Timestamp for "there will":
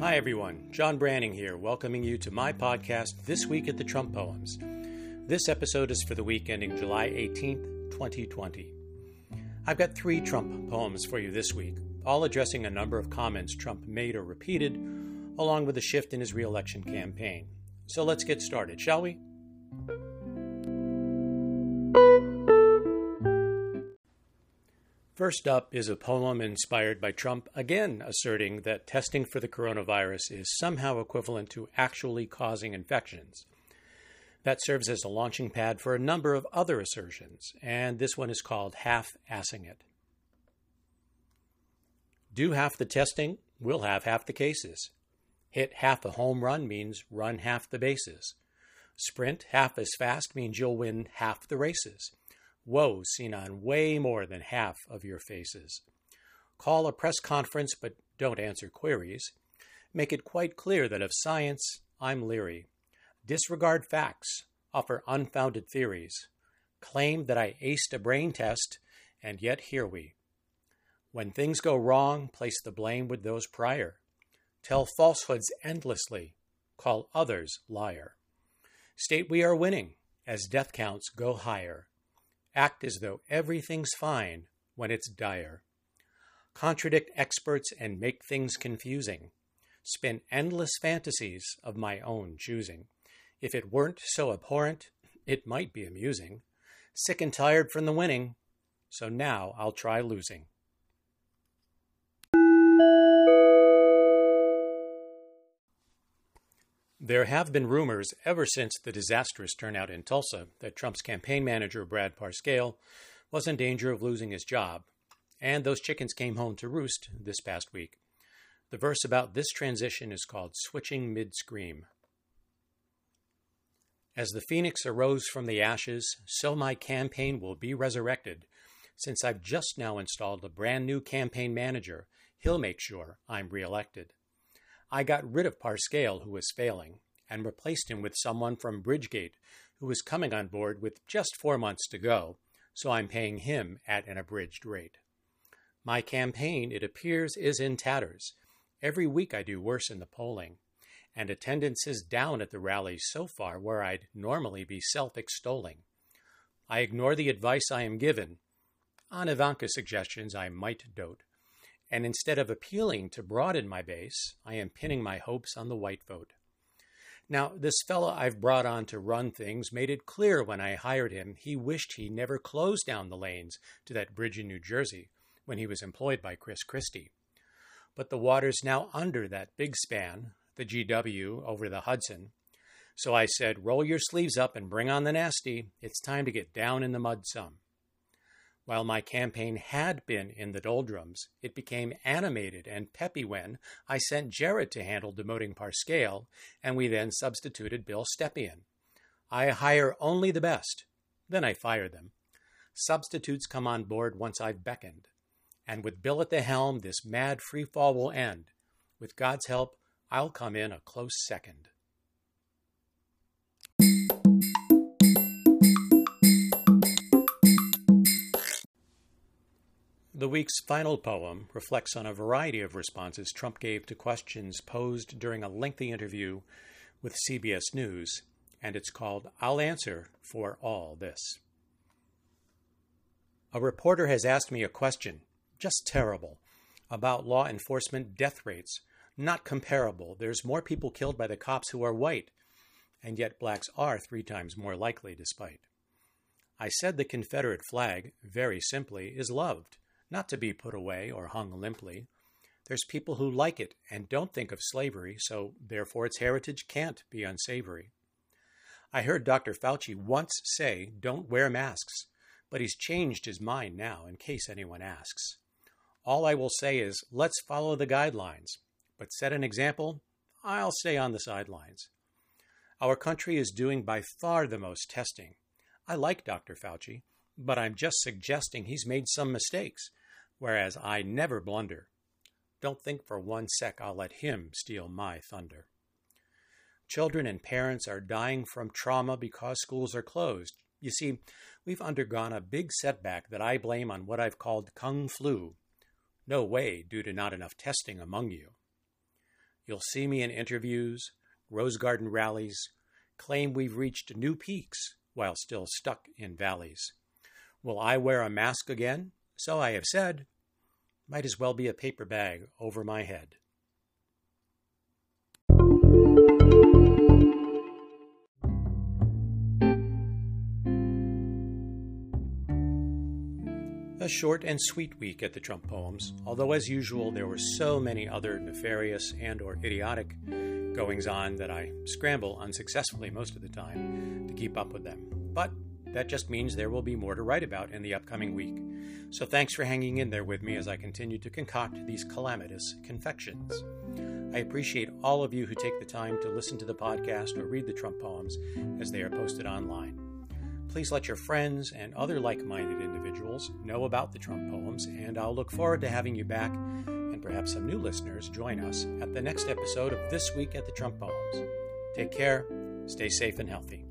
336.54-336.82